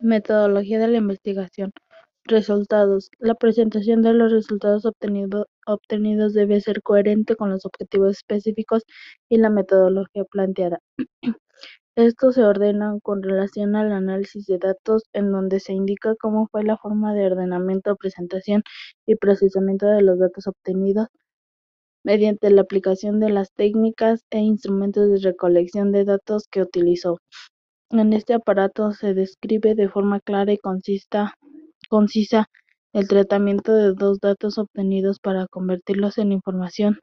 Metodología 0.00 0.78
de 0.78 0.86
la 0.88 0.98
investigación. 0.98 1.72
Resultados. 2.24 3.10
La 3.18 3.34
presentación 3.34 4.00
de 4.02 4.12
los 4.12 4.30
resultados 4.30 4.84
obtenidos 4.84 6.34
debe 6.34 6.60
ser 6.60 6.82
coherente 6.82 7.34
con 7.34 7.50
los 7.50 7.66
objetivos 7.66 8.18
específicos 8.18 8.84
y 9.28 9.38
la 9.38 9.50
metodología 9.50 10.24
planteada. 10.24 10.78
Estos 11.96 12.36
se 12.36 12.44
ordenan 12.44 13.00
con 13.00 13.24
relación 13.24 13.74
al 13.74 13.92
análisis 13.92 14.46
de 14.46 14.58
datos, 14.58 15.02
en 15.12 15.32
donde 15.32 15.58
se 15.58 15.72
indica 15.72 16.14
cómo 16.14 16.46
fue 16.52 16.62
la 16.62 16.76
forma 16.76 17.12
de 17.12 17.26
ordenamiento, 17.26 17.96
presentación 17.96 18.62
y 19.04 19.16
procesamiento 19.16 19.86
de 19.86 20.02
los 20.02 20.20
datos 20.20 20.46
obtenidos 20.46 21.08
mediante 22.04 22.50
la 22.50 22.62
aplicación 22.62 23.18
de 23.18 23.30
las 23.30 23.52
técnicas 23.52 24.24
e 24.30 24.38
instrumentos 24.38 25.10
de 25.10 25.18
recolección 25.18 25.90
de 25.90 26.04
datos 26.04 26.46
que 26.48 26.62
utilizó. 26.62 27.18
En 27.90 28.12
este 28.12 28.34
aparato 28.34 28.92
se 28.92 29.14
describe 29.14 29.74
de 29.74 29.88
forma 29.88 30.20
clara 30.20 30.52
y 30.52 30.58
concisa, 30.58 32.50
el 32.92 33.08
tratamiento 33.08 33.72
de 33.72 33.94
dos 33.94 34.20
datos 34.20 34.58
obtenidos 34.58 35.18
para 35.20 35.46
convertirlos 35.46 36.18
en 36.18 36.32
información. 36.32 37.00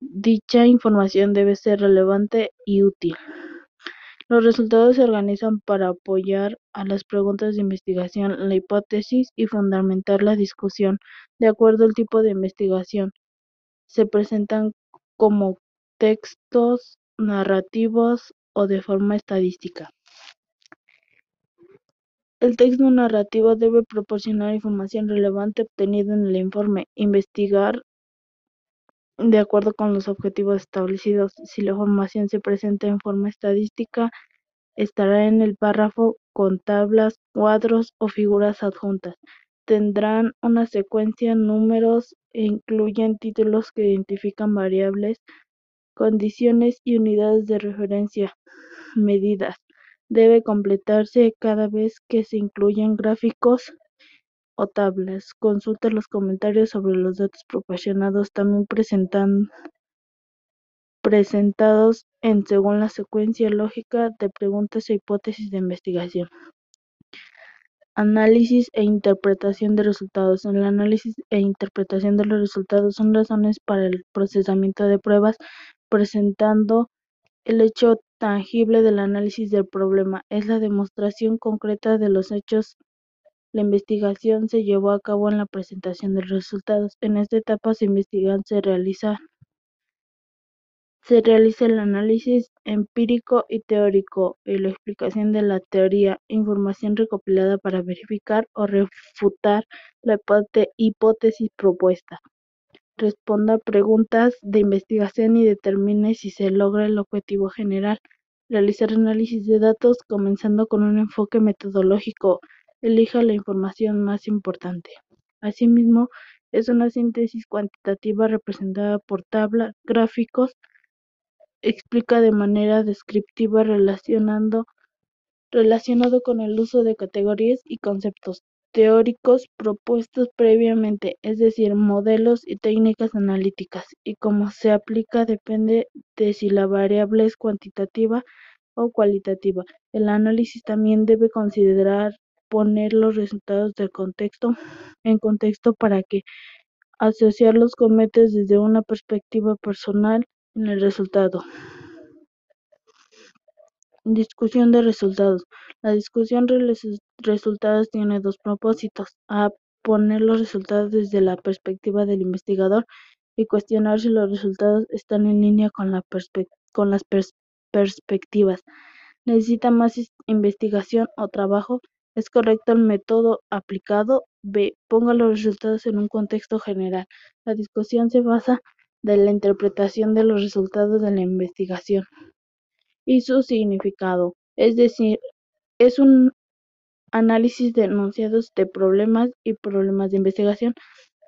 Dicha 0.00 0.66
información 0.66 1.32
debe 1.32 1.56
ser 1.56 1.80
relevante 1.80 2.50
y 2.66 2.82
útil. 2.82 3.14
Los 4.28 4.44
resultados 4.44 4.96
se 4.96 5.04
organizan 5.04 5.60
para 5.60 5.88
apoyar 5.88 6.58
a 6.74 6.84
las 6.84 7.04
preguntas 7.04 7.54
de 7.54 7.62
investigación, 7.62 8.50
la 8.50 8.54
hipótesis 8.54 9.30
y 9.34 9.46
fundamentar 9.46 10.22
la 10.22 10.36
discusión 10.36 10.98
de 11.38 11.48
acuerdo 11.48 11.86
al 11.86 11.94
tipo 11.94 12.20
de 12.20 12.32
investigación. 12.32 13.12
Se 13.86 14.04
presentan 14.04 14.72
como 15.16 15.56
textos 15.98 16.98
narrativos 17.16 18.34
o 18.54 18.66
de 18.66 18.82
forma 18.82 19.16
estadística. 19.16 19.88
El 22.42 22.56
texto 22.56 22.90
narrativo 22.90 23.54
debe 23.54 23.84
proporcionar 23.84 24.52
información 24.52 25.08
relevante 25.08 25.62
obtenida 25.62 26.12
en 26.12 26.26
el 26.26 26.34
informe, 26.34 26.88
investigar 26.96 27.84
de 29.16 29.38
acuerdo 29.38 29.74
con 29.74 29.94
los 29.94 30.08
objetivos 30.08 30.62
establecidos. 30.62 31.34
Si 31.44 31.62
la 31.62 31.70
información 31.70 32.28
se 32.28 32.40
presenta 32.40 32.88
en 32.88 32.98
forma 32.98 33.28
estadística, 33.28 34.10
estará 34.74 35.28
en 35.28 35.40
el 35.40 35.54
párrafo 35.54 36.16
con 36.32 36.58
tablas, 36.58 37.20
cuadros 37.32 37.94
o 37.98 38.08
figuras 38.08 38.64
adjuntas. 38.64 39.14
Tendrán 39.64 40.32
una 40.42 40.66
secuencia, 40.66 41.36
números 41.36 42.16
e 42.32 42.42
incluyen 42.42 43.18
títulos 43.18 43.70
que 43.70 43.88
identifican 43.88 44.52
variables, 44.52 45.18
condiciones 45.94 46.80
y 46.82 46.96
unidades 46.96 47.46
de 47.46 47.60
referencia, 47.60 48.34
medidas 48.96 49.61
debe 50.12 50.42
completarse 50.42 51.34
cada 51.38 51.68
vez 51.68 52.00
que 52.06 52.22
se 52.24 52.36
incluyan 52.36 52.96
gráficos 52.96 53.72
o 54.56 54.66
tablas. 54.66 55.32
Consulta 55.38 55.88
los 55.88 56.06
comentarios 56.06 56.70
sobre 56.70 56.96
los 56.96 57.16
datos 57.16 57.42
proporcionados, 57.48 58.30
también 58.32 58.66
presentados 61.02 62.06
en 62.20 62.46
según 62.46 62.80
la 62.80 62.90
secuencia 62.90 63.48
lógica 63.48 64.10
de 64.18 64.28
preguntas 64.28 64.90
e 64.90 64.94
hipótesis 64.94 65.50
de 65.50 65.58
investigación. 65.58 66.28
Análisis 67.94 68.68
e 68.74 68.82
interpretación 68.82 69.76
de 69.76 69.82
resultados. 69.84 70.44
El 70.44 70.62
análisis 70.64 71.14
e 71.30 71.40
interpretación 71.40 72.16
de 72.18 72.26
los 72.26 72.40
resultados 72.40 72.96
son 72.96 73.14
razones 73.14 73.58
para 73.64 73.86
el 73.86 74.04
procesamiento 74.12 74.84
de 74.86 74.98
pruebas, 74.98 75.36
presentando 75.88 76.90
el 77.44 77.60
hecho 77.60 77.96
tangible 78.18 78.82
del 78.82 78.98
análisis 78.98 79.50
del 79.50 79.66
problema 79.66 80.22
es 80.30 80.46
la 80.46 80.58
demostración 80.60 81.38
concreta 81.38 81.98
de 81.98 82.08
los 82.08 82.30
hechos. 82.32 82.76
La 83.52 83.62
investigación 83.62 84.48
se 84.48 84.64
llevó 84.64 84.92
a 84.92 85.00
cabo 85.00 85.28
en 85.30 85.38
la 85.38 85.46
presentación 85.46 86.14
de 86.14 86.22
resultados. 86.22 86.96
En 87.00 87.16
esta 87.16 87.38
etapa 87.38 87.74
se 87.74 87.86
investigan, 87.86 88.42
se 88.46 88.60
se 91.02 91.20
realiza 91.20 91.66
el 91.66 91.78
análisis 91.80 92.50
empírico 92.64 93.44
y 93.48 93.60
teórico 93.60 94.38
y 94.44 94.58
la 94.58 94.70
explicación 94.70 95.32
de 95.32 95.42
la 95.42 95.60
teoría, 95.60 96.20
información 96.28 96.96
recopilada 96.96 97.58
para 97.58 97.82
verificar 97.82 98.46
o 98.54 98.66
refutar 98.66 99.64
la 100.02 100.18
hipótesis 100.76 101.50
propuesta 101.56 102.20
responda 103.02 103.58
preguntas 103.58 104.38
de 104.40 104.60
investigación 104.60 105.36
y 105.36 105.44
determine 105.44 106.14
si 106.14 106.30
se 106.30 106.50
logra 106.50 106.86
el 106.86 106.98
objetivo 106.98 107.48
general. 107.50 107.98
Realizar 108.48 108.92
análisis 108.92 109.46
de 109.46 109.58
datos 109.58 109.98
comenzando 110.08 110.66
con 110.66 110.82
un 110.82 110.98
enfoque 110.98 111.40
metodológico. 111.40 112.40
Elija 112.80 113.22
la 113.22 113.34
información 113.34 114.02
más 114.02 114.28
importante. 114.28 114.90
Asimismo, 115.40 116.08
es 116.52 116.68
una 116.68 116.90
síntesis 116.90 117.46
cuantitativa 117.46 118.28
representada 118.28 118.98
por 119.00 119.24
tablas, 119.24 119.74
gráficos, 119.84 120.52
explica 121.62 122.20
de 122.20 122.32
manera 122.32 122.84
descriptiva 122.84 123.64
relacionando 123.64 124.66
relacionado 125.50 126.22
con 126.22 126.40
el 126.40 126.58
uso 126.58 126.82
de 126.82 126.96
categorías 126.96 127.60
y 127.64 127.78
conceptos 127.78 128.42
teóricos 128.72 129.46
propuestos 129.56 130.28
previamente, 130.36 131.16
es 131.22 131.38
decir, 131.38 131.74
modelos 131.74 132.42
y 132.46 132.56
técnicas 132.58 133.14
analíticas, 133.14 133.86
y 134.04 134.16
cómo 134.16 134.50
se 134.50 134.70
aplica 134.72 135.24
depende 135.26 135.88
de 136.16 136.32
si 136.34 136.50
la 136.50 136.66
variable 136.66 137.24
es 137.26 137.36
cuantitativa 137.36 138.24
o 138.74 138.90
cualitativa. 138.90 139.64
El 139.92 140.08
análisis 140.08 140.62
también 140.62 141.06
debe 141.06 141.30
considerar 141.30 142.12
poner 142.48 142.92
los 142.92 143.16
resultados 143.16 143.74
del 143.74 143.90
contexto 143.90 144.54
en 145.04 145.18
contexto 145.18 145.74
para 145.74 146.02
que 146.02 146.22
asociarlos 146.98 147.74
con 147.74 147.96
metas 147.96 148.32
desde 148.32 148.58
una 148.58 148.82
perspectiva 148.82 149.56
personal 149.56 150.24
en 150.54 150.68
el 150.68 150.80
resultado. 150.80 151.42
Discusión 154.04 154.72
de 154.72 154.82
resultados. 154.82 155.44
La 155.80 155.92
discusión 155.92 156.46
de 156.46 156.74
resultados 157.18 157.88
tiene 157.88 158.18
dos 158.18 158.36
propósitos: 158.36 159.16
a 159.28 159.50
poner 159.82 160.20
los 160.20 160.40
resultados 160.40 160.90
desde 160.90 161.20
la 161.20 161.36
perspectiva 161.36 162.04
del 162.04 162.20
investigador 162.22 162.84
y 163.36 163.46
cuestionar 163.46 164.00
si 164.00 164.08
los 164.08 164.28
resultados 164.28 164.86
están 164.90 165.26
en 165.26 165.40
línea 165.40 165.70
con, 165.70 165.92
la 165.92 166.02
con 166.72 166.90
las 166.90 167.02
perspectivas. 167.70 168.62
¿Necesita 169.24 169.70
más 169.70 169.94
investigación 170.26 171.06
o 171.16 171.28
trabajo? 171.28 171.80
¿Es 172.16 172.28
correcto 172.28 172.72
el 172.72 172.78
método 172.78 173.40
aplicado? 173.50 174.24
B. 174.42 174.74
Ponga 174.88 175.14
los 175.14 175.30
resultados 175.44 175.86
en 175.86 175.98
un 175.98 176.08
contexto 176.08 176.58
general. 176.58 177.06
La 177.44 177.54
discusión 177.54 178.10
se 178.10 178.20
basa 178.20 178.60
de 179.02 179.16
la 179.16 179.30
interpretación 179.30 180.12
de 180.14 180.24
los 180.24 180.42
resultados 180.42 181.00
de 181.02 181.12
la 181.12 181.20
investigación 181.20 182.04
y 183.04 183.22
su 183.22 183.42
significado, 183.42 184.34
es 184.56 184.76
decir, 184.76 185.18
es 185.78 185.98
un 185.98 186.32
análisis 187.12 187.72
de 187.74 187.84
enunciados 187.84 188.52
de 188.56 188.66
problemas 188.66 189.30
y 189.44 189.54
problemas 189.54 190.10
de 190.10 190.18
investigación, 190.18 190.74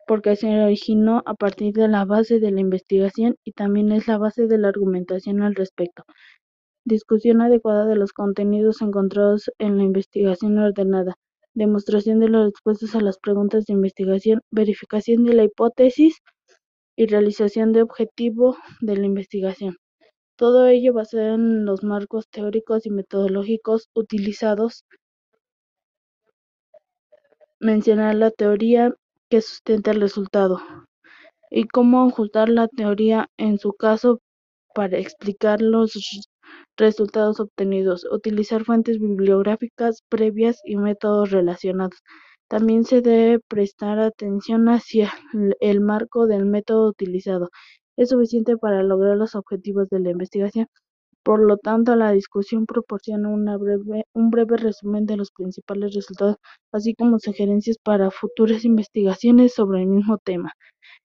porque 0.06 0.36
se 0.36 0.48
originó 0.62 1.22
a 1.26 1.34
partir 1.34 1.72
de 1.74 1.88
la 1.88 2.04
base 2.04 2.40
de 2.40 2.50
la 2.50 2.60
investigación 2.60 3.36
y 3.44 3.52
también 3.52 3.92
es 3.92 4.08
la 4.08 4.18
base 4.18 4.46
de 4.46 4.58
la 4.58 4.68
argumentación 4.68 5.42
al 5.42 5.54
respecto. 5.54 6.04
Discusión 6.86 7.40
adecuada 7.42 7.86
de 7.86 7.96
los 7.96 8.12
contenidos 8.12 8.82
encontrados 8.82 9.50
en 9.58 9.78
la 9.78 9.84
investigación 9.84 10.58
ordenada, 10.58 11.16
demostración 11.54 12.20
de 12.20 12.28
las 12.28 12.46
respuestas 12.46 12.94
a 12.94 13.00
las 13.00 13.18
preguntas 13.18 13.66
de 13.66 13.74
investigación, 13.74 14.40
verificación 14.50 15.24
de 15.24 15.34
la 15.34 15.44
hipótesis 15.44 16.18
y 16.96 17.06
realización 17.06 17.72
de 17.72 17.82
objetivo 17.82 18.56
de 18.80 18.96
la 18.96 19.06
investigación. 19.06 19.76
Todo 20.36 20.66
ello 20.66 20.92
basado 20.92 21.34
en 21.34 21.64
los 21.64 21.84
marcos 21.84 22.28
teóricos 22.28 22.86
y 22.86 22.90
metodológicos 22.90 23.88
utilizados. 23.94 24.84
Mencionar 27.60 28.16
la 28.16 28.32
teoría 28.32 28.92
que 29.30 29.40
sustenta 29.40 29.92
el 29.92 30.00
resultado 30.00 30.60
y 31.50 31.68
cómo 31.68 32.06
ajustar 32.08 32.48
la 32.48 32.66
teoría 32.66 33.28
en 33.36 33.58
su 33.58 33.74
caso 33.74 34.20
para 34.74 34.98
explicar 34.98 35.62
los 35.62 35.92
resultados 36.76 37.38
obtenidos, 37.38 38.04
utilizar 38.10 38.64
fuentes 38.64 38.98
bibliográficas 38.98 40.02
previas 40.08 40.60
y 40.64 40.76
métodos 40.76 41.30
relacionados. 41.30 42.00
También 42.48 42.84
se 42.84 43.02
debe 43.02 43.38
prestar 43.38 44.00
atención 44.00 44.68
hacia 44.68 45.12
el 45.60 45.80
marco 45.80 46.26
del 46.26 46.44
método 46.44 46.88
utilizado 46.88 47.50
es 47.96 48.10
suficiente 48.10 48.56
para 48.56 48.82
lograr 48.82 49.16
los 49.16 49.34
objetivos 49.34 49.88
de 49.88 50.00
la 50.00 50.10
investigación. 50.10 50.66
Por 51.22 51.40
lo 51.40 51.56
tanto, 51.56 51.96
la 51.96 52.12
discusión 52.12 52.66
proporciona 52.66 53.30
un 53.30 54.30
breve 54.30 54.56
resumen 54.58 55.06
de 55.06 55.16
los 55.16 55.30
principales 55.30 55.94
resultados, 55.94 56.36
así 56.70 56.94
como 56.94 57.18
sugerencias 57.18 57.78
para 57.82 58.10
futuras 58.10 58.64
investigaciones 58.66 59.54
sobre 59.54 59.80
el 59.82 59.86
mismo 59.86 60.18
tema. 60.18 60.52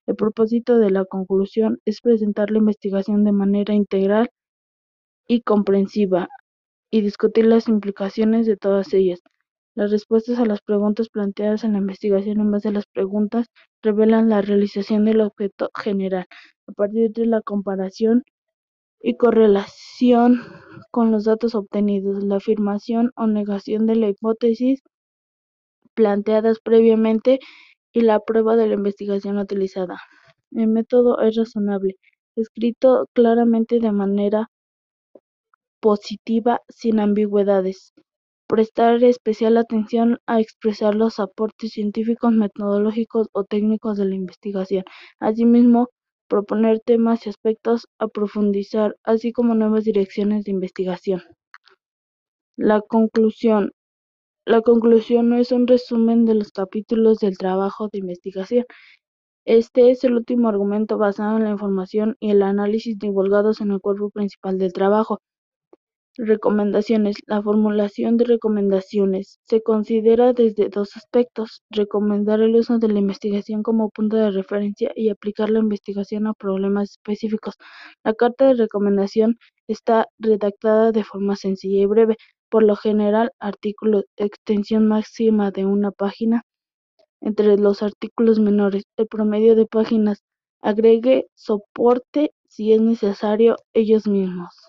El 0.07 0.15
propósito 0.15 0.77
de 0.77 0.91
la 0.91 1.05
conclusión 1.05 1.79
es 1.85 2.01
presentar 2.01 2.51
la 2.51 2.57
investigación 2.57 3.23
de 3.23 3.31
manera 3.31 3.73
integral 3.73 4.29
y 5.27 5.41
comprensiva 5.41 6.27
y 6.91 7.01
discutir 7.01 7.45
las 7.45 7.69
implicaciones 7.69 8.45
de 8.45 8.57
todas 8.57 8.93
ellas. 8.93 9.21
Las 9.75 9.91
respuestas 9.91 10.39
a 10.39 10.45
las 10.45 10.59
preguntas 10.61 11.07
planteadas 11.07 11.63
en 11.63 11.73
la 11.73 11.77
investigación 11.77 12.41
en 12.41 12.51
base 12.51 12.67
a 12.67 12.71
las 12.71 12.87
preguntas 12.87 13.45
revelan 13.81 14.27
la 14.27 14.41
realización 14.41 15.05
del 15.05 15.21
objeto 15.21 15.69
general, 15.81 16.25
a 16.69 16.71
partir 16.71 17.11
de 17.11 17.25
la 17.25 17.41
comparación 17.41 18.23
y 19.01 19.17
correlación 19.17 20.41
con 20.91 21.11
los 21.11 21.23
datos 21.23 21.55
obtenidos, 21.55 22.23
la 22.23 22.37
afirmación 22.37 23.11
o 23.15 23.27
negación 23.27 23.85
de 23.87 23.95
la 23.95 24.09
hipótesis 24.09 24.81
planteadas 25.95 26.59
previamente 26.59 27.39
y 27.91 28.01
la 28.01 28.19
prueba 28.19 28.55
de 28.55 28.67
la 28.67 28.75
investigación 28.75 29.37
utilizada. 29.37 29.99
El 30.51 30.67
método 30.67 31.19
es 31.21 31.35
razonable, 31.35 31.95
escrito 32.35 33.07
claramente 33.13 33.79
de 33.79 33.91
manera 33.91 34.49
positiva, 35.79 36.61
sin 36.69 36.99
ambigüedades. 36.99 37.93
Prestar 38.47 39.03
especial 39.03 39.57
atención 39.57 40.19
a 40.25 40.39
expresar 40.39 40.95
los 40.95 41.19
aportes 41.19 41.71
científicos, 41.71 42.31
metodológicos 42.31 43.27
o 43.31 43.43
técnicos 43.43 43.97
de 43.97 44.05
la 44.05 44.15
investigación. 44.15 44.83
Asimismo, 45.19 45.89
proponer 46.29 46.79
temas 46.79 47.25
y 47.25 47.29
aspectos 47.29 47.87
a 47.99 48.07
profundizar, 48.07 48.95
así 49.03 49.33
como 49.33 49.55
nuevas 49.55 49.83
direcciones 49.83 50.45
de 50.45 50.51
investigación. 50.51 51.23
La 52.57 52.81
conclusión. 52.81 53.71
La 54.45 54.61
conclusión 54.61 55.29
no 55.29 55.37
es 55.37 55.51
un 55.51 55.67
resumen 55.67 56.25
de 56.25 56.35
los 56.35 56.51
capítulos 56.51 57.19
del 57.19 57.37
trabajo 57.37 57.89
de 57.91 57.99
investigación. 57.99 58.65
Este 59.45 59.91
es 59.91 60.03
el 60.03 60.15
último 60.15 60.49
argumento 60.49 60.97
basado 60.97 61.37
en 61.37 61.43
la 61.45 61.51
información 61.51 62.15
y 62.19 62.31
el 62.31 62.43
análisis 62.43 62.99
divulgados 62.99 63.61
en 63.61 63.71
el 63.71 63.81
cuerpo 63.81 64.09
principal 64.11 64.57
del 64.57 64.73
trabajo. 64.73 65.19
Recomendaciones. 66.17 67.15
La 67.27 67.41
formulación 67.41 68.17
de 68.17 68.25
recomendaciones 68.25 69.39
se 69.45 69.61
considera 69.63 70.33
desde 70.33 70.69
dos 70.69 70.95
aspectos: 70.97 71.63
recomendar 71.71 72.41
el 72.41 72.55
uso 72.55 72.77
de 72.77 72.89
la 72.89 72.99
investigación 72.99 73.63
como 73.63 73.89
punto 73.89 74.17
de 74.17 74.29
referencia 74.29 74.91
y 74.95 75.09
aplicar 75.09 75.49
la 75.49 75.59
investigación 75.59 76.27
a 76.27 76.33
problemas 76.33 76.91
específicos. 76.91 77.55
La 78.03 78.13
carta 78.13 78.45
de 78.47 78.53
recomendación 78.53 79.37
está 79.67 80.07
redactada 80.19 80.91
de 80.91 81.03
forma 81.03 81.35
sencilla 81.35 81.81
y 81.81 81.85
breve, 81.87 82.17
por 82.49 82.63
lo 82.63 82.75
general 82.75 83.31
artículos, 83.39 84.05
extensión 84.15 84.87
máxima 84.87 85.51
de 85.51 85.65
una 85.65 85.91
página 85.91 86.43
entre 87.21 87.57
los 87.57 87.83
artículos 87.83 88.39
menores. 88.39 88.83
El 88.97 89.07
promedio 89.07 89.55
de 89.55 89.67
páginas 89.67 90.23
agregue 90.61 91.27
soporte 91.35 92.31
si 92.47 92.73
es 92.73 92.81
necesario 92.81 93.55
ellos 93.73 94.07
mismos. 94.07 94.68